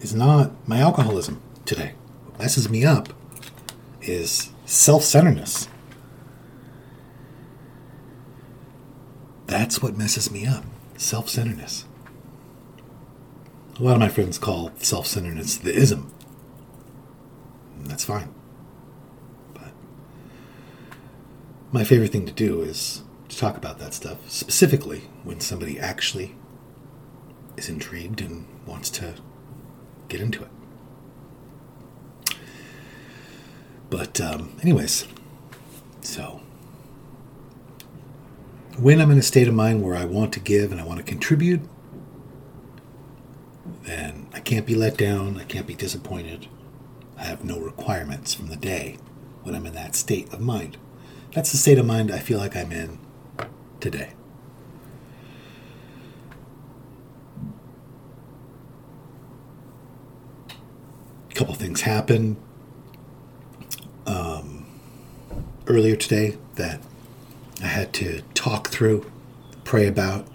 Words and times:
is 0.00 0.14
not 0.14 0.52
my 0.68 0.80
alcoholism 0.80 1.40
today. 1.64 1.94
What 2.24 2.38
messes 2.40 2.68
me 2.68 2.84
up 2.84 3.12
is 4.02 4.50
self 4.66 5.02
centeredness. 5.02 5.68
That's 9.46 9.82
what 9.82 9.96
messes 9.96 10.30
me 10.30 10.46
up 10.46 10.64
self 10.98 11.28
centeredness. 11.30 11.86
A 13.78 13.82
lot 13.82 13.94
of 13.94 14.00
my 14.00 14.08
friends 14.08 14.36
call 14.36 14.72
self 14.78 15.06
centeredness 15.06 15.56
the 15.56 15.74
ism. 15.74 16.12
And 17.78 17.86
that's 17.86 18.04
fine. 18.04 18.34
But 19.54 19.72
my 21.72 21.84
favorite 21.84 22.10
thing 22.10 22.26
to 22.26 22.32
do 22.32 22.60
is 22.60 23.02
to 23.28 23.38
talk 23.38 23.56
about 23.56 23.78
that 23.78 23.94
stuff, 23.94 24.28
specifically 24.28 25.02
when 25.22 25.40
somebody 25.40 25.78
actually 25.78 26.34
is 27.56 27.68
intrigued 27.68 28.20
and 28.20 28.46
wants 28.66 28.90
to 28.90 29.14
get 30.08 30.20
into 30.20 30.42
it. 30.42 30.50
But, 33.90 34.20
um, 34.20 34.58
anyways, 34.60 35.06
so 36.02 36.42
when 38.80 39.00
I'm 39.00 39.10
in 39.10 39.18
a 39.18 39.22
state 39.22 39.48
of 39.48 39.54
mind 39.54 39.82
where 39.82 39.96
I 39.96 40.04
want 40.04 40.32
to 40.34 40.40
give 40.40 40.70
and 40.70 40.80
I 40.80 40.84
want 40.84 40.98
to 40.98 41.04
contribute, 41.04 41.60
then 43.82 44.28
I 44.32 44.38
can't 44.38 44.66
be 44.66 44.76
let 44.76 44.96
down, 44.96 45.38
I 45.38 45.44
can't 45.44 45.66
be 45.66 45.74
disappointed. 45.74 46.46
I 47.16 47.24
have 47.24 47.44
no 47.44 47.58
requirements 47.58 48.34
from 48.34 48.46
the 48.48 48.56
day 48.56 48.98
when 49.42 49.56
I'm 49.56 49.66
in 49.66 49.74
that 49.74 49.96
state 49.96 50.32
of 50.32 50.40
mind. 50.40 50.76
That's 51.34 51.50
the 51.50 51.58
state 51.58 51.78
of 51.78 51.86
mind 51.86 52.12
I 52.12 52.20
feel 52.20 52.38
like 52.38 52.54
I'm 52.54 52.70
in 52.70 53.00
today. 53.80 54.12
A 61.30 61.34
couple 61.34 61.54
things 61.54 61.80
happened 61.80 62.36
um, 64.06 64.66
earlier 65.66 65.96
today 65.96 66.38
that 66.54 66.80
I 67.62 67.66
had 67.66 67.92
to 67.94 68.22
talk 68.34 68.68
through, 68.68 69.10
pray 69.64 69.86
about. 69.86 70.26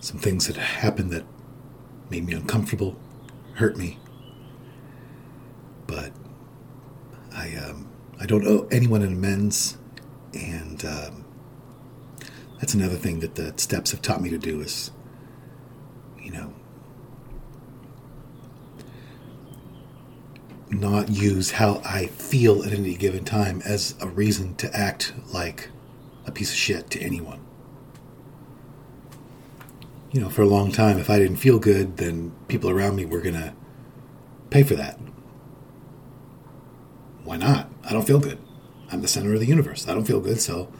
Some 0.00 0.18
things 0.18 0.46
that 0.46 0.56
happened 0.56 1.10
that 1.12 1.24
made 2.10 2.26
me 2.26 2.32
uncomfortable, 2.32 2.96
hurt 3.54 3.76
me. 3.76 3.98
But 5.86 6.12
I, 7.34 7.54
um, 7.56 7.88
I 8.20 8.26
don't 8.26 8.46
owe 8.46 8.66
anyone 8.70 9.02
an 9.02 9.12
amends, 9.12 9.76
and 10.34 10.84
um, 10.84 11.24
that's 12.58 12.74
another 12.74 12.96
thing 12.96 13.20
that 13.20 13.36
the 13.36 13.52
steps 13.56 13.92
have 13.92 14.02
taught 14.02 14.20
me 14.20 14.30
to 14.30 14.38
do 14.38 14.60
is, 14.60 14.90
you 16.20 16.32
know, 16.32 16.52
not 20.70 21.08
use 21.10 21.52
how 21.52 21.80
I 21.84 22.06
feel 22.06 22.62
at 22.64 22.72
any 22.72 22.94
given 22.94 23.24
time 23.24 23.62
as 23.64 23.94
a 24.00 24.08
reason 24.08 24.54
to 24.56 24.74
act 24.76 25.12
like 25.32 25.70
a 26.26 26.30
piece 26.32 26.50
of 26.50 26.56
shit 26.56 26.90
to 26.90 27.00
anyone. 27.00 27.40
you 30.12 30.20
know, 30.20 30.28
for 30.28 30.42
a 30.42 30.46
long 30.46 30.72
time, 30.72 30.98
if 30.98 31.10
I 31.10 31.18
didn't 31.18 31.36
feel 31.36 31.58
good, 31.58 31.98
then 31.98 32.32
people 32.48 32.70
around 32.70 32.96
me 32.96 33.04
were 33.04 33.20
going 33.20 33.34
to 33.34 33.52
pay 34.50 34.62
for 34.62 34.74
that. 34.74 34.98
Why 37.24 37.36
not? 37.36 37.70
I 37.84 37.92
don't 37.92 38.06
feel 38.06 38.18
good. 38.18 38.38
I'm 38.90 39.02
the 39.02 39.08
center 39.08 39.34
of 39.34 39.40
the 39.40 39.46
universe. 39.46 39.86
I 39.86 39.92
don't 39.92 40.06
feel 40.06 40.20
good, 40.20 40.40
so 40.40 40.72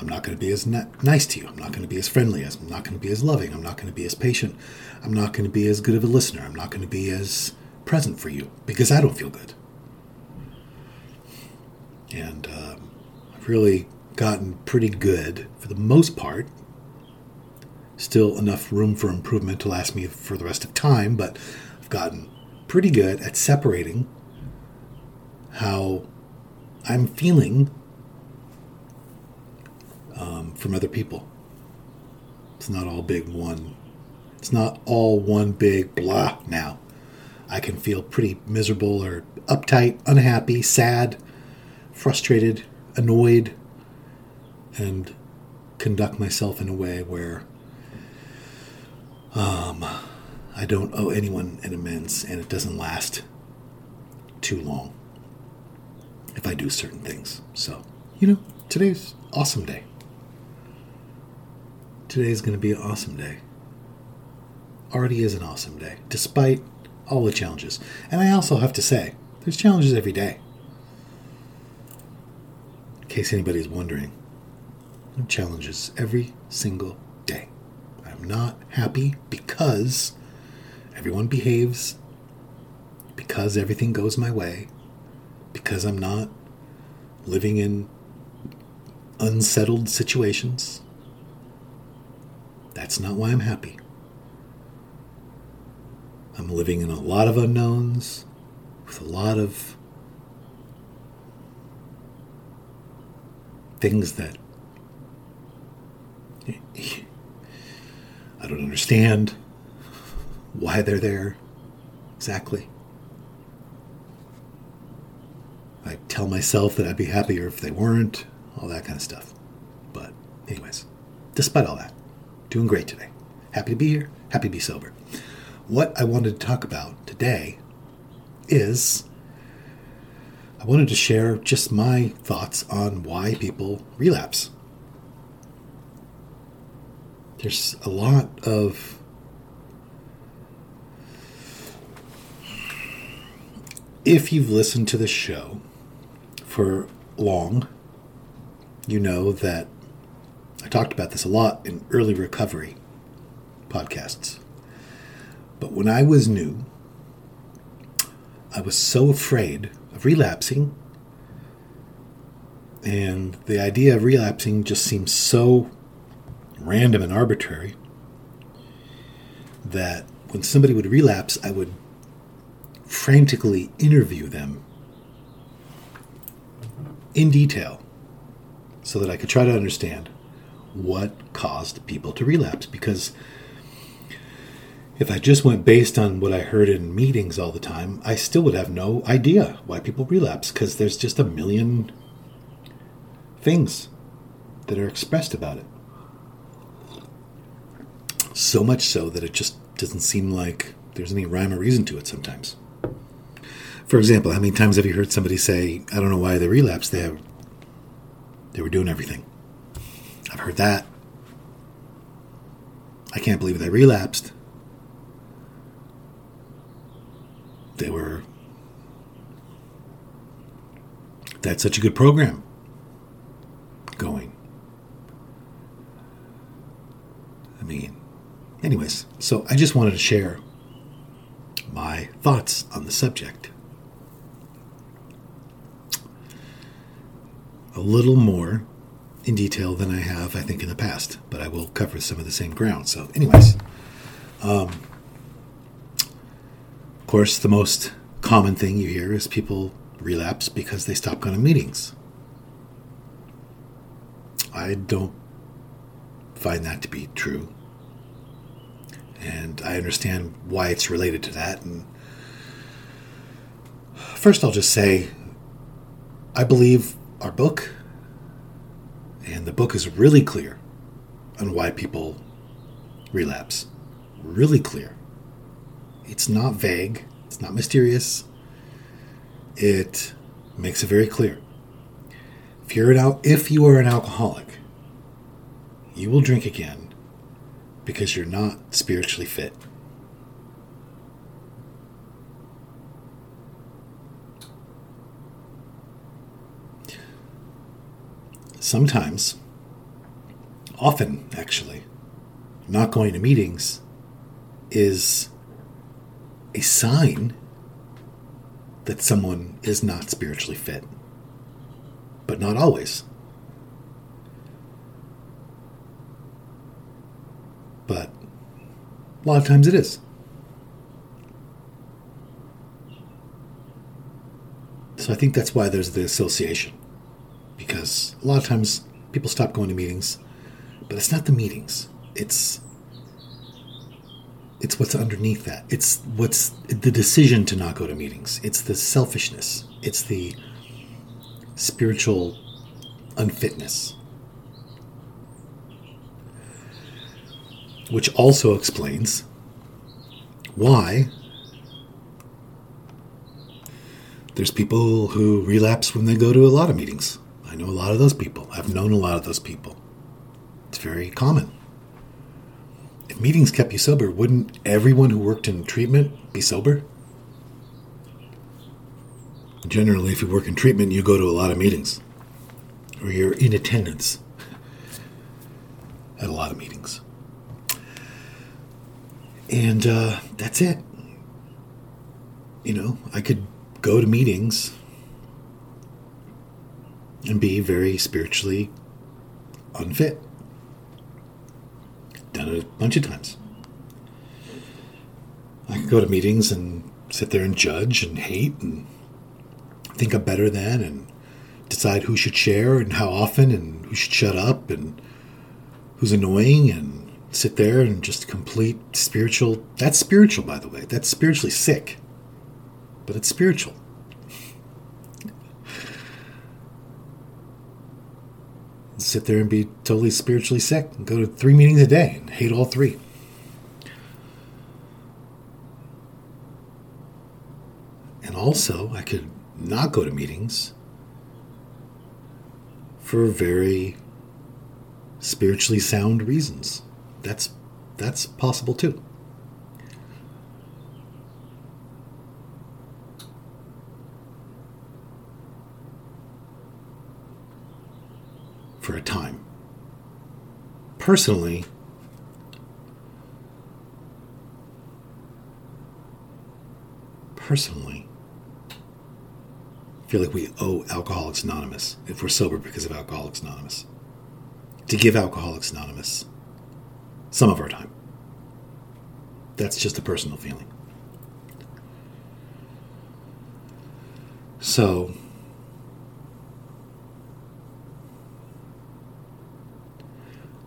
I'm 0.00 0.08
not 0.08 0.22
going 0.22 0.36
to 0.36 0.40
be 0.40 0.50
as 0.50 0.66
ni- 0.66 0.86
nice 1.02 1.26
to 1.26 1.40
you. 1.40 1.46
I'm 1.46 1.56
not 1.58 1.72
going 1.72 1.82
to 1.82 1.88
be 1.88 1.98
as 1.98 2.08
friendly 2.08 2.42
as 2.42 2.56
I'm 2.56 2.68
not 2.68 2.84
going 2.84 2.98
to 2.98 3.00
be 3.06 3.12
as 3.12 3.22
loving. 3.22 3.52
I'm 3.52 3.62
not 3.62 3.76
going 3.76 3.88
to 3.88 3.92
be 3.92 4.06
as 4.06 4.14
patient. 4.14 4.56
I'm 5.02 5.12
not 5.12 5.34
going 5.34 5.44
to 5.44 5.50
be 5.50 5.66
as 5.66 5.82
good 5.82 5.94
of 5.94 6.04
a 6.04 6.06
listener. 6.06 6.42
I'm 6.42 6.54
not 6.54 6.70
going 6.70 6.82
to 6.82 6.88
be 6.88 7.10
as 7.10 7.52
present 7.84 8.18
for 8.18 8.28
you 8.28 8.50
because 8.66 8.90
I 8.90 9.00
don't 9.00 9.16
feel 9.16 9.30
good. 9.30 9.54
And 12.12 12.46
um, 12.46 12.90
I've 13.34 13.48
really 13.48 13.88
gotten 14.16 14.54
pretty 14.64 14.88
good 14.88 15.46
for 15.58 15.68
the 15.68 15.74
most 15.74 16.16
part. 16.16 16.48
Still 17.96 18.36
enough 18.38 18.72
room 18.72 18.94
for 18.94 19.08
improvement 19.08 19.60
to 19.60 19.68
last 19.68 19.94
me 19.94 20.06
for 20.06 20.36
the 20.36 20.44
rest 20.44 20.64
of 20.64 20.74
time, 20.74 21.16
but 21.16 21.36
I've 21.80 21.90
gotten 21.90 22.30
pretty 22.68 22.90
good 22.90 23.20
at 23.20 23.36
separating 23.36 24.08
how 25.52 26.04
I'm 26.88 27.06
feeling 27.06 27.70
um, 30.16 30.54
from 30.54 30.74
other 30.74 30.88
people. 30.88 31.28
It's 32.56 32.68
not 32.68 32.86
all 32.86 33.02
big 33.02 33.28
one. 33.28 33.76
It's 34.38 34.52
not 34.52 34.80
all 34.84 35.20
one 35.20 35.52
big 35.52 35.94
blah 35.94 36.38
now. 36.46 36.78
I 37.48 37.60
can 37.60 37.76
feel 37.76 38.02
pretty 38.02 38.40
miserable 38.46 39.04
or 39.04 39.22
uptight, 39.46 40.00
unhappy, 40.06 40.62
sad, 40.62 41.16
frustrated, 41.92 42.64
annoyed, 42.96 43.54
and 44.76 45.14
conduct 45.78 46.18
myself 46.18 46.60
in 46.60 46.68
a 46.68 46.74
way 46.74 47.02
where 47.02 47.44
um, 49.34 49.84
I 50.56 50.64
don't 50.66 50.94
owe 50.94 51.10
anyone 51.10 51.58
an 51.62 51.74
amends 51.74 52.24
and 52.24 52.40
it 52.40 52.48
doesn't 52.48 52.76
last 52.76 53.22
too 54.40 54.60
long 54.60 54.94
if 56.36 56.46
I 56.46 56.54
do 56.54 56.70
certain 56.70 57.00
things. 57.00 57.42
So, 57.52 57.82
you 58.18 58.28
know, 58.28 58.38
today's 58.68 59.14
awesome 59.32 59.64
day. 59.64 59.84
Today 62.08 62.30
is 62.30 62.40
going 62.40 62.52
to 62.52 62.60
be 62.60 62.72
an 62.72 62.78
awesome 62.78 63.16
day. 63.16 63.38
Already 64.92 65.22
is 65.22 65.34
an 65.34 65.42
awesome 65.42 65.78
day, 65.78 65.96
despite 66.08 66.62
all 67.08 67.24
the 67.24 67.32
challenges. 67.32 67.80
And 68.10 68.20
I 68.20 68.30
also 68.30 68.56
have 68.56 68.72
to 68.74 68.82
say, 68.82 69.14
there's 69.40 69.56
challenges 69.56 69.92
every 69.92 70.12
day. 70.12 70.38
In 73.02 73.08
case 73.08 73.32
anybody's 73.32 73.68
wondering, 73.68 74.12
challenges 75.28 75.92
every 75.96 76.34
single 76.48 76.96
day. 77.26 77.48
I'm 78.04 78.24
not 78.24 78.56
happy 78.70 79.14
because 79.30 80.12
everyone 80.96 81.26
behaves, 81.26 81.96
because 83.16 83.56
everything 83.56 83.92
goes 83.92 84.18
my 84.18 84.30
way, 84.30 84.68
because 85.52 85.84
I'm 85.84 85.98
not 85.98 86.28
living 87.26 87.58
in 87.58 87.88
unsettled 89.20 89.88
situations. 89.88 90.80
That's 92.74 92.98
not 92.98 93.14
why 93.14 93.30
I'm 93.30 93.40
happy. 93.40 93.78
I'm 96.36 96.48
living 96.48 96.80
in 96.80 96.90
a 96.90 96.98
lot 96.98 97.28
of 97.28 97.36
unknowns, 97.36 98.24
with 98.86 99.00
a 99.00 99.04
lot 99.04 99.38
of 99.38 99.76
things 103.80 104.12
that 104.12 104.36
I 106.46 108.46
don't 108.46 108.62
understand 108.62 109.34
why 110.52 110.82
they're 110.82 110.98
there 110.98 111.36
exactly. 112.16 112.68
I 115.84 115.98
tell 116.08 116.26
myself 116.26 116.76
that 116.76 116.86
I'd 116.86 116.96
be 116.96 117.06
happier 117.06 117.46
if 117.46 117.60
they 117.60 117.70
weren't, 117.70 118.26
all 118.58 118.68
that 118.68 118.84
kind 118.84 118.96
of 118.96 119.02
stuff. 119.02 119.34
But, 119.92 120.12
anyways, 120.48 120.86
despite 121.34 121.66
all 121.66 121.76
that, 121.76 121.92
doing 122.50 122.66
great 122.66 122.86
today. 122.86 123.08
Happy 123.52 123.72
to 123.72 123.76
be 123.76 123.88
here, 123.88 124.10
happy 124.30 124.48
to 124.48 124.52
be 124.52 124.58
sober. 124.58 124.92
What 125.66 125.98
I 125.98 126.04
wanted 126.04 126.38
to 126.38 126.46
talk 126.46 126.62
about 126.62 127.06
today 127.06 127.56
is 128.48 129.04
I 130.60 130.66
wanted 130.66 130.88
to 130.88 130.94
share 130.94 131.36
just 131.36 131.72
my 131.72 132.08
thoughts 132.22 132.66
on 132.68 133.02
why 133.02 133.34
people 133.36 133.82
relapse. 133.96 134.50
There's 137.38 137.76
a 137.82 137.88
lot 137.88 138.28
of 138.46 138.98
if 144.04 144.34
you've 144.34 144.50
listened 144.50 144.86
to 144.88 144.98
the 144.98 145.06
show 145.06 145.62
for 146.44 146.88
long, 147.16 147.66
you 148.86 149.00
know 149.00 149.32
that 149.32 149.66
I 150.62 150.68
talked 150.68 150.92
about 150.92 151.10
this 151.10 151.24
a 151.24 151.28
lot 151.28 151.66
in 151.66 151.86
early 151.90 152.12
recovery 152.12 152.76
podcasts. 153.70 154.43
But 155.64 155.72
when 155.72 155.88
I 155.88 156.02
was 156.02 156.28
new, 156.28 156.66
I 158.54 158.60
was 158.60 158.76
so 158.76 159.08
afraid 159.08 159.70
of 159.94 160.04
relapsing. 160.04 160.74
And 162.84 163.38
the 163.46 163.58
idea 163.58 163.96
of 163.96 164.04
relapsing 164.04 164.64
just 164.64 164.84
seems 164.84 165.10
so 165.10 165.70
random 166.58 167.00
and 167.00 167.10
arbitrary 167.10 167.76
that 169.64 170.04
when 170.32 170.42
somebody 170.42 170.74
would 170.74 170.84
relapse, 170.84 171.38
I 171.42 171.50
would 171.50 171.72
frantically 172.84 173.72
interview 173.78 174.28
them 174.28 174.62
in 177.14 177.30
detail 177.30 177.80
so 178.82 178.98
that 178.98 179.08
I 179.08 179.16
could 179.16 179.30
try 179.30 179.46
to 179.46 179.56
understand 179.56 180.10
what 180.74 181.32
caused 181.32 181.86
people 181.86 182.12
to 182.12 182.26
relapse. 182.26 182.66
Because 182.66 183.12
if 184.98 185.10
I 185.10 185.18
just 185.18 185.44
went 185.44 185.64
based 185.64 185.98
on 185.98 186.20
what 186.20 186.32
I 186.32 186.40
heard 186.40 186.68
in 186.68 186.94
meetings 186.94 187.38
all 187.38 187.50
the 187.50 187.58
time, 187.58 188.00
I 188.04 188.14
still 188.14 188.42
would 188.42 188.54
have 188.54 188.70
no 188.70 189.02
idea 189.06 189.58
why 189.66 189.80
people 189.80 190.04
relapse 190.04 190.52
because 190.52 190.76
there's 190.76 190.96
just 190.96 191.18
a 191.18 191.24
million 191.24 191.90
things 193.40 193.88
that 194.68 194.78
are 194.78 194.88
expressed 194.88 195.34
about 195.34 195.58
it. 195.58 195.66
So 198.32 198.64
much 198.64 198.82
so 198.82 199.10
that 199.10 199.24
it 199.24 199.32
just 199.32 199.56
doesn't 199.76 200.00
seem 200.00 200.30
like 200.30 200.74
there's 200.94 201.12
any 201.12 201.26
rhyme 201.26 201.52
or 201.52 201.58
reason 201.58 201.84
to 201.86 201.98
it 201.98 202.06
sometimes. 202.06 202.56
For 203.86 203.98
example, 203.98 204.32
how 204.32 204.40
many 204.40 204.52
times 204.52 204.76
have 204.76 204.86
you 204.86 204.94
heard 204.94 205.12
somebody 205.12 205.36
say, 205.36 205.82
I 205.92 205.96
don't 205.96 206.10
know 206.10 206.18
why 206.18 206.38
they 206.38 206.48
relapsed, 206.48 206.92
they 206.92 207.00
have 207.00 207.18
they 208.52 208.62
were 208.62 208.68
doing 208.68 208.88
everything. 208.88 209.26
I've 210.32 210.40
heard 210.40 210.56
that. 210.56 210.86
I 213.12 213.18
can't 213.18 213.40
believe 213.40 213.58
they 213.58 213.68
relapsed. 213.68 214.32
They 217.76 217.90
were 217.90 218.22
that's 221.42 221.62
such 221.62 221.76
a 221.76 221.80
good 221.80 221.94
program 221.94 222.42
going. 223.98 224.32
I 227.60 227.64
mean, 227.64 227.96
anyways, 228.62 229.06
so 229.18 229.44
I 229.50 229.56
just 229.56 229.74
wanted 229.74 229.92
to 229.92 229.98
share 229.98 230.38
my 231.72 232.08
thoughts 232.22 232.66
on 232.74 232.84
the 232.84 232.92
subject. 232.92 233.50
A 237.76 237.80
little 237.80 238.16
more 238.16 238.64
in 239.24 239.34
detail 239.34 239.74
than 239.74 239.90
I 239.90 240.00
have, 240.00 240.36
I 240.36 240.40
think, 240.40 240.62
in 240.62 240.68
the 240.68 240.74
past, 240.74 241.18
but 241.30 241.40
I 241.40 241.48
will 241.48 241.68
cover 241.68 242.00
some 242.00 242.18
of 242.18 242.24
the 242.24 242.30
same 242.30 242.54
ground. 242.54 242.88
So, 242.88 243.08
anyways, 243.14 243.56
um, 244.42 244.70
course, 247.14 247.38
the 247.38 247.48
most 247.48 247.92
common 248.22 248.56
thing 248.56 248.76
you 248.76 248.88
hear 248.88 249.12
is 249.12 249.28
people 249.28 249.72
relapse 250.00 250.48
because 250.48 250.86
they 250.86 250.94
stop 250.94 251.20
going 251.20 251.32
to 251.32 251.40
meetings. 251.40 251.94
I 254.52 254.74
don't 254.74 255.14
find 256.34 256.64
that 256.64 256.82
to 256.82 256.88
be 256.88 257.08
true. 257.14 257.54
And 259.20 259.62
I 259.64 259.76
understand 259.76 260.34
why 260.44 260.70
it's 260.70 260.90
related 260.90 261.22
to 261.22 261.32
that. 261.34 261.62
And 261.62 261.86
first, 263.94 264.42
I'll 264.42 264.50
just 264.50 264.72
say 264.72 265.10
I 266.34 266.42
believe 266.42 266.96
our 267.20 267.30
book, 267.30 267.70
and 269.24 269.46
the 269.46 269.52
book 269.52 269.76
is 269.76 269.88
really 269.88 270.22
clear 270.22 270.58
on 271.38 271.54
why 271.54 271.70
people 271.70 272.20
relapse. 273.12 273.68
Really 274.20 274.58
clear. 274.58 274.93
It's 276.06 276.28
not 276.28 276.54
vague, 276.54 277.04
it's 277.26 277.40
not 277.40 277.54
mysterious. 277.54 278.24
It 279.56 280.14
makes 280.58 280.82
it 280.82 280.86
very 280.86 281.06
clear. 281.06 281.38
If 282.66 282.76
you're 282.76 282.90
an 282.90 282.98
al- 282.98 283.20
if 283.22 283.50
you 283.50 283.66
are 283.66 283.78
an 283.78 283.86
alcoholic, 283.86 284.58
you 285.94 286.10
will 286.10 286.20
drink 286.20 286.44
again 286.44 286.92
because 287.84 288.16
you're 288.16 288.26
not 288.26 288.74
spiritually 288.74 289.26
fit. 289.26 289.52
Sometimes, 298.60 299.36
often 300.78 301.28
actually, 301.36 301.84
not 302.66 302.90
going 302.90 303.12
to 303.12 303.18
meetings 303.18 303.82
is 304.70 305.28
a 306.54 306.60
sign 306.60 307.34
that 308.84 309.02
someone 309.02 309.58
is 309.62 309.82
not 309.82 310.10
spiritually 310.10 310.56
fit, 310.56 310.84
but 312.26 312.38
not 312.38 312.56
always. 312.56 313.04
But 317.86 318.10
a 319.24 319.28
lot 319.28 319.38
of 319.38 319.46
times 319.46 319.66
it 319.66 319.74
is. 319.74 319.98
So 324.96 325.12
I 325.12 325.16
think 325.16 325.34
that's 325.34 325.54
why 325.54 325.68
there's 325.68 325.90
the 325.90 326.02
association. 326.02 326.72
Because 327.58 328.16
a 328.22 328.26
lot 328.26 328.38
of 328.38 328.46
times 328.46 328.84
people 329.12 329.28
stop 329.28 329.52
going 329.52 329.68
to 329.68 329.74
meetings, 329.74 330.18
but 330.88 330.96
it's 330.96 331.12
not 331.12 331.26
the 331.26 331.32
meetings. 331.32 331.88
It's 332.14 332.60
it's 334.64 334.80
what's 334.80 334.94
underneath 334.94 335.44
that. 335.44 335.62
It's 335.68 335.98
what's 336.16 336.48
the 336.68 336.90
decision 336.90 337.44
to 337.44 337.54
not 337.54 337.74
go 337.74 337.86
to 337.86 337.94
meetings. 337.94 338.40
It's 338.42 338.62
the 338.62 338.74
selfishness. 338.74 339.66
It's 339.82 340.02
the 340.02 340.34
spiritual 341.54 342.38
unfitness. 343.18 343.94
Which 347.90 348.12
also 348.14 348.54
explains 348.54 349.24
why 350.54 351.10
there's 354.34 354.50
people 354.50 355.08
who 355.08 355.44
relapse 355.44 355.94
when 355.94 356.06
they 356.06 356.16
go 356.16 356.32
to 356.32 356.46
a 356.46 356.48
lot 356.48 356.70
of 356.70 356.76
meetings. 356.76 357.18
I 357.44 357.54
know 357.54 357.66
a 357.66 357.78
lot 357.82 357.92
of 357.92 357.98
those 357.98 358.14
people. 358.14 358.48
I've 358.50 358.72
known 358.74 358.92
a 358.92 358.96
lot 358.96 359.16
of 359.18 359.26
those 359.26 359.38
people. 359.38 359.76
It's 360.68 360.78
very 360.78 361.10
common 361.10 361.52
if 363.14 363.20
meetings 363.20 363.52
kept 363.52 363.72
you 363.72 363.78
sober, 363.78 364.10
wouldn't 364.10 364.58
everyone 364.66 365.10
who 365.10 365.18
worked 365.18 365.46
in 365.46 365.62
treatment 365.62 366.32
be 366.32 366.40
sober? 366.40 366.82
Generally, 369.68 370.12
if 370.12 370.20
you 370.20 370.26
work 370.26 370.48
in 370.48 370.56
treatment, 370.56 370.90
you 370.90 371.00
go 371.00 371.16
to 371.16 371.22
a 371.22 371.30
lot 371.30 371.52
of 371.52 371.56
meetings, 371.56 372.00
or 373.00 373.12
you're 373.12 373.32
in 373.34 373.52
attendance 373.52 374.18
at 376.20 376.28
a 376.28 376.32
lot 376.32 376.50
of 376.50 376.58
meetings. 376.58 377.02
And 379.48 379.86
uh, 379.86 380.18
that's 380.36 380.60
it. 380.60 380.78
You 382.64 382.74
know, 382.74 382.98
I 383.14 383.20
could 383.20 383.46
go 383.80 384.00
to 384.00 384.06
meetings 384.08 384.74
and 387.26 387.40
be 387.40 387.60
very 387.60 387.96
spiritually 387.96 388.70
unfit 389.76 390.20
done 392.34 392.48
it 392.48 392.64
a 392.64 392.66
bunch 392.66 392.96
of 392.96 393.06
times. 393.06 393.38
I 395.68 395.78
could 395.78 395.88
go 395.88 396.00
to 396.00 396.08
meetings 396.08 396.52
and 396.52 396.90
sit 397.10 397.30
there 397.30 397.44
and 397.44 397.56
judge 397.56 398.02
and 398.02 398.18
hate 398.18 398.58
and 398.60 398.86
think 399.94 400.12
I'm 400.12 400.24
better 400.24 400.50
than 400.50 400.82
and 400.82 401.06
decide 401.68 402.02
who 402.02 402.16
should 402.16 402.36
share 402.36 402.78
and 402.78 402.94
how 402.94 403.08
often 403.08 403.50
and 403.50 403.86
who 403.86 403.94
should 403.94 404.12
shut 404.12 404.36
up 404.36 404.68
and 404.68 405.00
who's 405.96 406.12
annoying 406.12 406.70
and 406.70 407.12
sit 407.30 407.56
there 407.56 407.80
and 407.80 408.02
just 408.02 408.28
complete 408.28 408.78
spiritual. 408.94 409.64
That's 409.78 409.98
spiritual, 409.98 410.44
by 410.44 410.58
the 410.58 410.68
way. 410.68 410.80
That's 410.80 411.08
spiritually 411.08 411.50
sick, 411.50 411.96
but 413.06 413.16
it's 413.16 413.28
spiritual. 413.28 413.74
Sit 419.04 419.26
there 419.26 419.38
and 419.38 419.50
be 419.50 419.68
totally 419.84 420.10
spiritually 420.10 420.60
sick 420.60 420.90
and 420.96 421.06
go 421.06 421.18
to 421.18 421.26
three 421.26 421.52
meetings 421.52 421.80
a 421.80 421.86
day 421.86 422.16
and 422.20 422.30
hate 422.30 422.50
all 422.50 422.64
three. 422.64 422.98
And 428.22 428.34
also, 428.34 428.90
I 428.94 429.02
could 429.02 429.28
not 429.58 429.92
go 429.92 430.04
to 430.04 430.10
meetings 430.10 430.72
for 433.00 433.26
very 433.26 433.96
spiritually 435.20 435.78
sound 435.78 436.26
reasons. 436.26 436.82
That's 437.22 437.50
that's 437.98 438.26
possible 438.26 438.74
too. 438.74 439.02
For 448.84 448.94
a 448.96 449.00
time. 449.00 449.42
Personally, 450.98 451.64
personally, 457.34 458.06
I 458.70 460.10
feel 460.10 460.20
like 460.20 460.34
we 460.34 460.50
owe 460.60 460.84
Alcoholics 460.90 461.42
Anonymous 461.42 461.96
if 462.06 462.22
we're 462.22 462.28
sober 462.28 462.58
because 462.58 462.84
of 462.84 462.92
Alcoholics 462.92 463.40
Anonymous 463.40 463.86
to 464.88 464.96
give 464.96 465.16
Alcoholics 465.16 465.72
Anonymous 465.72 466.26
some 467.30 467.48
of 467.48 467.60
our 467.60 467.70
time. 467.70 467.90
That's 469.56 469.78
just 469.78 469.98
a 469.98 470.02
personal 470.02 470.36
feeling. 470.36 470.66
So, 474.60 475.14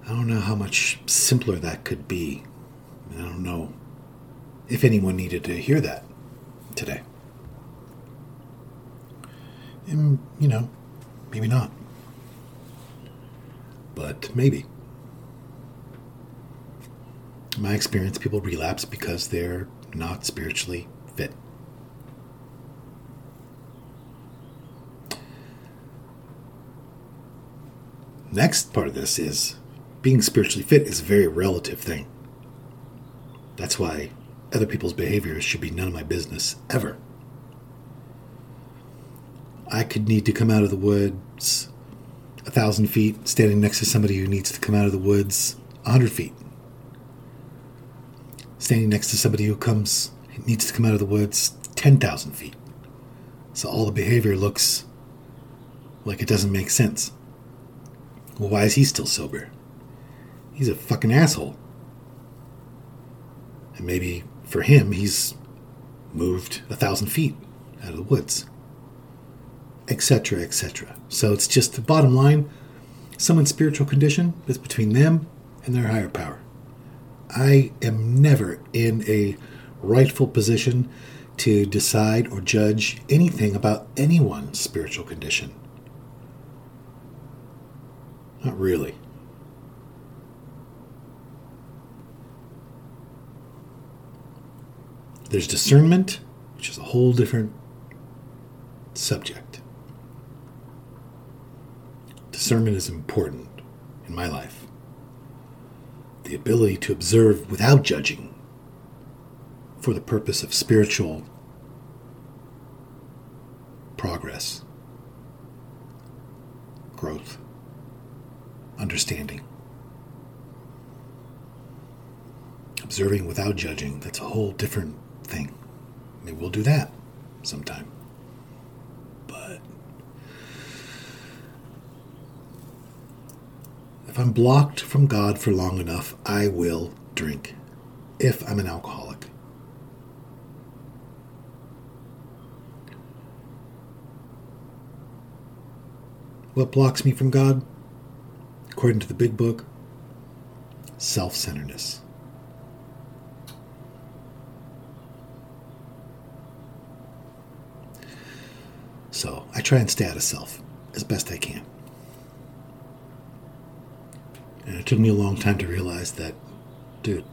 I 0.08 0.12
don't 0.12 0.28
know 0.28 0.40
how 0.40 0.56
much 0.56 1.00
simpler 1.06 1.58
that 1.58 1.84
could 1.84 2.08
be. 2.08 2.44
I 3.14 3.18
don't 3.18 3.44
know 3.44 3.74
if 4.70 4.86
anyone 4.86 5.18
needed 5.18 5.44
to 5.44 5.54
hear 5.54 5.82
that 5.82 6.06
today. 6.76 7.02
And, 9.88 10.20
you 10.40 10.48
know, 10.48 10.70
maybe 11.30 11.50
not. 11.50 11.72
But 13.96 14.34
maybe. 14.34 14.66
In 17.58 17.64
my 17.64 17.74
experience, 17.74 18.18
people 18.18 18.40
relapse 18.40 18.86
because 18.86 19.28
they're 19.28 19.68
not 19.94 20.26
spiritually 20.26 20.88
fit. 21.16 21.34
Next 28.32 28.72
part 28.72 28.88
of 28.88 28.94
this 28.94 29.20
is 29.20 29.58
being 30.08 30.22
spiritually 30.22 30.64
fit 30.64 30.84
is 30.84 31.02
a 31.02 31.04
very 31.04 31.28
relative 31.28 31.82
thing. 31.82 32.08
That's 33.58 33.78
why 33.78 34.12
other 34.54 34.66
people's 34.66 34.94
behaviors 34.94 35.44
should 35.44 35.60
be 35.60 35.70
none 35.70 35.90
of 35.90 35.94
my 35.94 36.04
business 36.04 36.56
ever. 36.70 36.96
I 39.70 39.84
could 39.84 40.08
need 40.08 40.26
to 40.28 40.32
come 40.32 40.50
out 40.50 40.64
of 40.64 40.70
the 40.70 40.78
woods 40.78 41.68
a 42.46 42.52
thousand 42.52 42.88
feet 42.88 43.28
standing 43.28 43.60
next 43.60 43.80
to 43.80 43.86
somebody 43.86 44.16
who 44.16 44.28
needs 44.28 44.50
to 44.50 44.62
come 44.62 44.76
out 44.76 44.86
of 44.86 44.94
the 44.94 44.98
woods 44.98 45.58
a 45.86 45.92
hundred 45.92 46.14
feet. 46.14 46.32
Standing 48.60 48.88
next 48.88 49.10
to 49.10 49.18
somebody 49.18 49.44
who 49.44 49.58
comes 49.58 50.12
needs 50.46 50.68
to 50.68 50.74
come 50.74 50.86
out 50.86 50.94
of 50.94 51.00
the 51.00 51.06
woods 51.06 51.50
ten 51.76 51.98
thousand 51.98 52.32
feet. 52.32 52.56
So 53.52 53.68
all 53.68 53.86
the 53.86 53.92
behavior 53.92 54.38
looks 54.38 54.86
like 56.06 56.22
it 56.22 56.30
doesn't 56.30 56.54
make 56.54 56.70
sense. 56.70 57.12
Well, 58.40 58.48
why 58.48 58.64
is 58.64 58.76
he 58.76 58.86
still 58.86 59.06
sober? 59.06 59.52
He's 60.58 60.68
a 60.68 60.76
fucking 60.76 61.14
asshole. 61.14 61.56
And 63.76 63.86
maybe 63.86 64.24
for 64.44 64.64
him, 64.64 64.92
he's 64.92 65.36
moved 66.14 66.64
a 66.70 66.76
thousand 66.76 67.08
feet 67.08 67.36
out 67.84 67.92
of 67.92 67.98
the 67.98 68.04
woods, 68.04 68.48
etc., 69.88 70.42
etc. 70.42 70.96
So 71.10 71.32
it's 71.32 71.48
just 71.48 71.74
the 71.74 71.82
bottom 71.82 72.16
line 72.16 72.50
someone's 73.20 73.50
spiritual 73.50 73.86
condition 73.86 74.34
is 74.48 74.58
between 74.58 74.94
them 74.94 75.28
and 75.66 75.76
their 75.76 75.88
higher 75.88 76.10
power. 76.10 76.40
I 77.30 77.72
am 77.82 78.20
never 78.20 78.60
in 78.74 79.08
a 79.08 79.38
rightful 79.82 80.28
position 80.28 80.90
to 81.38 81.66
decide 81.68 82.28
or 82.30 82.42
judge 82.42 83.02
anything 83.10 83.56
about 83.56 83.88
anyone's 83.96 84.60
spiritual 84.60 85.06
condition. 85.06 85.54
Not 88.44 88.60
really. 88.60 88.96
There's 95.30 95.48
discernment, 95.48 96.20
which 96.56 96.70
is 96.70 96.78
a 96.78 96.84
whole 96.84 97.12
different 97.14 97.52
subject. 98.94 99.62
Discernment 102.32 102.78
is 102.78 102.88
important 102.90 103.50
in 104.08 104.16
my 104.16 104.28
life. 104.28 104.66
the 106.24 106.36
ability 106.36 106.78
to 106.78 106.92
observe 106.92 107.50
without 107.50 107.84
judging 107.84 108.34
for 109.80 109.94
the 109.94 110.02
purpose 110.02 110.44
of 110.44 110.54
spiritual 110.54 111.24
progress, 113.96 114.64
growth, 116.98 117.38
understanding. 118.78 119.42
Observing 122.84 123.26
without 123.26 123.56
judging, 123.56 124.00
that's 124.02 124.20
a 124.20 124.24
whole 124.24 124.52
different 124.52 124.96
thing. 125.28 125.54
Maybe 126.24 126.38
we'll 126.38 126.50
do 126.50 126.64
that 126.64 126.92
sometime. 127.44 127.90
But 129.28 129.60
if 134.08 134.18
I'm 134.18 134.32
blocked 134.32 134.80
from 134.80 135.08
God 135.08 135.38
for 135.40 135.52
long 135.52 135.80
enough, 135.80 136.16
I 136.26 136.48
will 136.48 136.94
drink 137.16 137.56
if 138.20 138.48
I'm 138.50 138.60
an 138.60 138.68
alcoholic. 138.68 139.28
What 146.54 146.72
blocks 146.72 147.06
me 147.06 147.12
from 147.12 147.30
God? 147.30 147.64
According 148.72 149.00
to 149.02 149.08
the 149.08 149.14
big 149.14 149.38
book, 149.38 149.66
self 150.98 151.36
centeredness. 151.36 152.02
So 159.12 159.46
I 159.54 159.57
try 159.68 159.80
and 159.80 159.92
stay 159.92 160.06
out 160.06 160.16
of 160.16 160.24
self 160.24 160.62
as 160.96 161.04
best 161.04 161.30
I 161.30 161.38
can. 161.38 161.62
And 164.66 164.78
it 164.78 164.86
took 164.86 164.98
me 164.98 165.10
a 165.10 165.14
long 165.14 165.36
time 165.36 165.58
to 165.58 165.68
realize 165.68 166.14
that, 166.14 166.34
dude. 167.04 167.26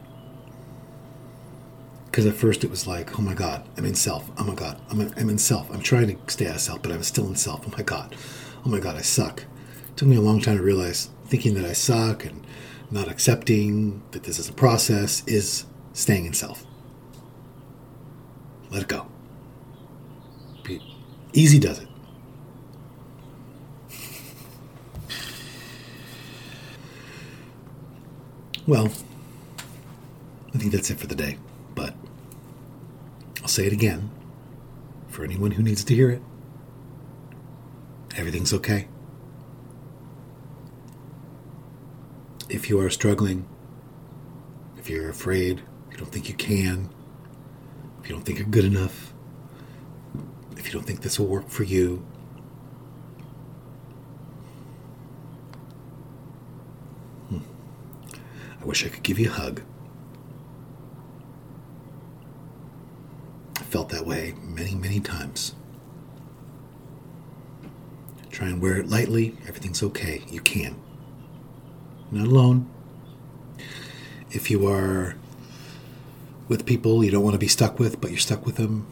Because 2.06 2.26
at 2.26 2.34
first 2.34 2.64
it 2.64 2.70
was 2.70 2.88
like, 2.88 3.18
oh 3.18 3.22
my 3.22 3.34
God, 3.34 3.64
I'm 3.76 3.84
in 3.84 3.94
self. 3.94 4.28
Oh 4.36 4.44
my 4.44 4.54
God, 4.54 4.80
I'm 4.90 5.00
in, 5.00 5.14
I'm 5.16 5.30
in 5.30 5.38
self. 5.38 5.70
I'm 5.70 5.80
trying 5.80 6.08
to 6.08 6.32
stay 6.32 6.48
out 6.48 6.56
of 6.56 6.60
self, 6.60 6.82
but 6.82 6.90
I'm 6.90 7.04
still 7.04 7.28
in 7.28 7.36
self. 7.36 7.64
Oh 7.66 7.72
my 7.76 7.84
God, 7.84 8.16
oh 8.64 8.68
my 8.68 8.80
God, 8.80 8.96
I 8.96 9.02
suck. 9.02 9.44
It 9.88 9.96
took 9.96 10.08
me 10.08 10.16
a 10.16 10.20
long 10.20 10.40
time 10.40 10.56
to 10.56 10.62
realize 10.62 11.10
thinking 11.26 11.54
that 11.54 11.64
I 11.64 11.72
suck 11.72 12.24
and 12.24 12.44
not 12.90 13.08
accepting 13.08 14.02
that 14.10 14.24
this 14.24 14.40
is 14.40 14.48
a 14.48 14.52
process 14.52 15.22
is 15.26 15.66
staying 15.92 16.26
in 16.26 16.32
self. 16.32 16.64
Let 18.70 18.82
it 18.82 18.88
go. 18.88 19.06
Easy 21.32 21.58
does 21.60 21.78
it. 21.78 21.88
Well, 28.66 28.90
I 30.54 30.58
think 30.58 30.72
that's 30.72 30.90
it 30.90 30.98
for 30.98 31.06
the 31.06 31.14
day, 31.14 31.36
but 31.74 31.94
I'll 33.42 33.48
say 33.48 33.66
it 33.66 33.74
again 33.74 34.10
for 35.08 35.22
anyone 35.22 35.50
who 35.50 35.62
needs 35.62 35.84
to 35.84 35.94
hear 35.94 36.10
it. 36.10 36.22
Everything's 38.16 38.54
okay. 38.54 38.88
If 42.48 42.70
you 42.70 42.80
are 42.80 42.88
struggling, 42.88 43.46
if 44.78 44.88
you're 44.88 45.10
afraid, 45.10 45.60
if 45.88 45.92
you 45.92 45.98
don't 45.98 46.10
think 46.10 46.28
you 46.30 46.34
can, 46.34 46.88
if 48.02 48.08
you 48.08 48.14
don't 48.14 48.24
think 48.24 48.38
you're 48.38 48.48
good 48.48 48.64
enough, 48.64 49.12
if 50.56 50.66
you 50.66 50.72
don't 50.72 50.86
think 50.86 51.02
this 51.02 51.18
will 51.18 51.26
work 51.26 51.50
for 51.50 51.64
you, 51.64 52.06
I 58.64 58.66
wish 58.66 58.86
I 58.86 58.88
could 58.88 59.02
give 59.02 59.18
you 59.18 59.28
a 59.28 59.32
hug. 59.32 59.60
I 63.58 63.62
felt 63.64 63.90
that 63.90 64.06
way 64.06 64.32
many, 64.42 64.74
many 64.74 65.00
times. 65.00 65.54
Try 68.30 68.48
and 68.48 68.62
wear 68.62 68.78
it 68.78 68.88
lightly. 68.88 69.36
Everything's 69.46 69.82
okay. 69.82 70.22
You 70.30 70.40
can. 70.40 70.76
Not 72.10 72.26
alone. 72.26 72.70
If 74.30 74.50
you 74.50 74.66
are 74.66 75.16
with 76.48 76.64
people 76.64 77.04
you 77.04 77.10
don't 77.10 77.22
want 77.22 77.34
to 77.34 77.38
be 77.38 77.48
stuck 77.48 77.78
with, 77.78 78.00
but 78.00 78.10
you're 78.10 78.18
stuck 78.18 78.46
with 78.46 78.56
them, 78.56 78.86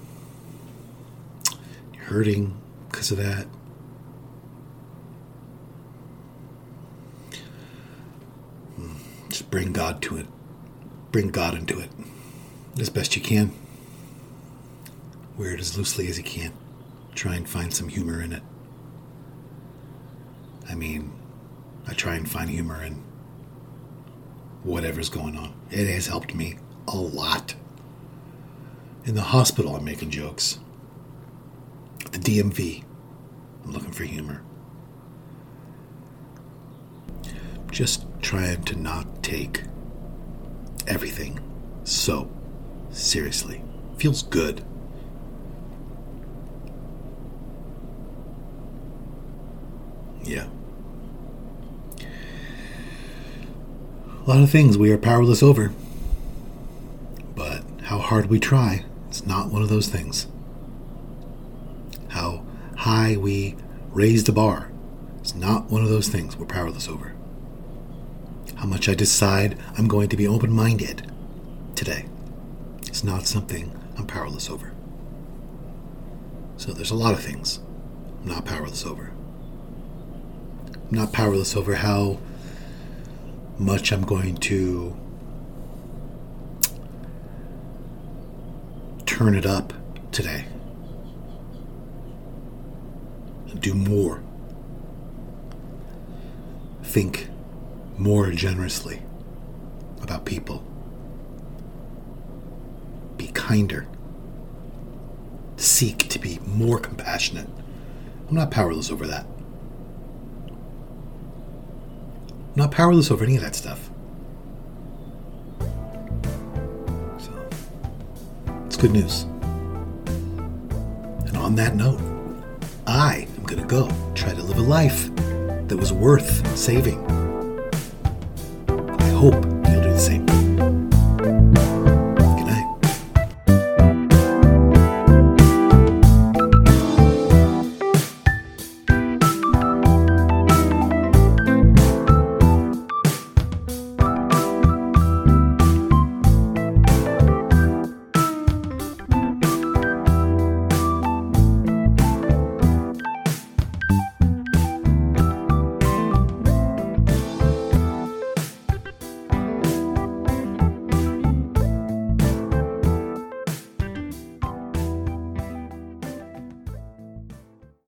you're 1.94 2.04
hurting 2.04 2.60
because 2.90 3.10
of 3.10 3.16
that. 3.16 3.46
Hmm. 8.76 8.96
Just 9.30 9.41
bring 9.52 9.70
God 9.70 10.00
to 10.00 10.16
it. 10.16 10.26
Bring 11.12 11.28
God 11.28 11.54
into 11.54 11.78
it 11.78 11.90
as 12.80 12.88
best 12.88 13.14
you 13.14 13.20
can. 13.20 13.52
Wear 15.36 15.52
it 15.52 15.60
as 15.60 15.76
loosely 15.76 16.08
as 16.08 16.16
you 16.16 16.24
can. 16.24 16.54
Try 17.14 17.34
and 17.34 17.46
find 17.46 17.72
some 17.72 17.88
humor 17.88 18.22
in 18.22 18.32
it. 18.32 18.42
I 20.70 20.74
mean, 20.74 21.12
I 21.86 21.92
try 21.92 22.14
and 22.14 22.28
find 22.28 22.48
humor 22.48 22.82
in 22.82 23.02
whatever's 24.62 25.10
going 25.10 25.36
on. 25.36 25.52
It 25.70 25.86
has 25.86 26.06
helped 26.06 26.34
me 26.34 26.56
a 26.88 26.96
lot. 26.96 27.54
In 29.04 29.14
the 29.14 29.20
hospital, 29.20 29.76
I'm 29.76 29.84
making 29.84 30.08
jokes. 30.08 30.60
The 32.10 32.18
DMV, 32.18 32.84
I'm 33.64 33.70
looking 33.70 33.92
for 33.92 34.04
humor. 34.04 34.42
Just 37.70 38.06
trying 38.22 38.62
to 38.64 38.76
not 38.76 39.22
take 39.22 39.64
everything 40.86 41.40
so 41.84 42.30
seriously. 42.90 43.62
Feels 43.98 44.22
good. 44.22 44.64
Yeah. 50.24 50.46
A 54.24 54.30
lot 54.30 54.42
of 54.42 54.50
things 54.50 54.78
we 54.78 54.90
are 54.92 54.98
powerless 54.98 55.42
over. 55.42 55.72
But 57.34 57.64
how 57.82 57.98
hard 57.98 58.26
we 58.26 58.38
try, 58.38 58.84
it's 59.08 59.26
not 59.26 59.50
one 59.50 59.62
of 59.62 59.68
those 59.68 59.88
things. 59.88 60.28
How 62.08 62.44
high 62.76 63.16
we 63.16 63.56
raise 63.90 64.24
the 64.24 64.32
bar, 64.32 64.70
it's 65.20 65.34
not 65.34 65.70
one 65.70 65.82
of 65.82 65.88
those 65.88 66.08
things 66.08 66.36
we're 66.36 66.46
powerless 66.46 66.88
over. 66.88 67.14
How 68.62 68.68
much 68.68 68.88
I 68.88 68.94
decide 68.94 69.58
I'm 69.76 69.88
going 69.88 70.08
to 70.10 70.16
be 70.16 70.28
open 70.28 70.52
minded 70.52 71.10
today, 71.74 72.06
it's 72.86 73.02
not 73.02 73.26
something 73.26 73.76
I'm 73.98 74.06
powerless 74.06 74.48
over. 74.48 74.72
So 76.58 76.72
there's 76.72 76.92
a 76.92 76.94
lot 76.94 77.12
of 77.12 77.18
things 77.18 77.58
I'm 78.20 78.28
not 78.28 78.44
powerless 78.44 78.86
over. 78.86 79.10
I'm 80.74 80.92
not 80.92 81.12
powerless 81.12 81.56
over 81.56 81.74
how 81.74 82.20
much 83.58 83.90
I'm 83.90 84.04
going 84.04 84.36
to 84.36 84.96
turn 89.06 89.34
it 89.34 89.44
up 89.44 89.72
today. 90.12 90.44
Do 93.58 93.74
more. 93.74 94.22
Think 96.84 97.28
more 97.98 98.30
generously 98.30 99.02
about 100.02 100.24
people. 100.24 100.64
Be 103.16 103.28
kinder. 103.28 103.86
Seek 105.56 106.08
to 106.08 106.18
be 106.18 106.40
more 106.46 106.78
compassionate. 106.78 107.48
I'm 108.28 108.34
not 108.34 108.50
powerless 108.50 108.90
over 108.90 109.06
that. 109.06 109.26
I'm 112.52 112.56
not 112.56 112.70
powerless 112.70 113.10
over 113.10 113.24
any 113.24 113.36
of 113.36 113.42
that 113.42 113.54
stuff. 113.54 113.90
So, 117.18 117.48
it's 118.66 118.76
good 118.76 118.92
news. 118.92 119.22
And 121.26 121.36
on 121.36 121.54
that 121.54 121.76
note, 121.76 122.00
I 122.86 123.28
am 123.36 123.44
going 123.44 123.60
to 123.60 123.66
go 123.66 123.88
try 124.14 124.34
to 124.34 124.42
live 124.42 124.58
a 124.58 124.62
life 124.62 125.14
that 125.68 125.76
was 125.76 125.92
worth 125.92 126.46
saving. 126.56 127.21
Hope 129.22 129.61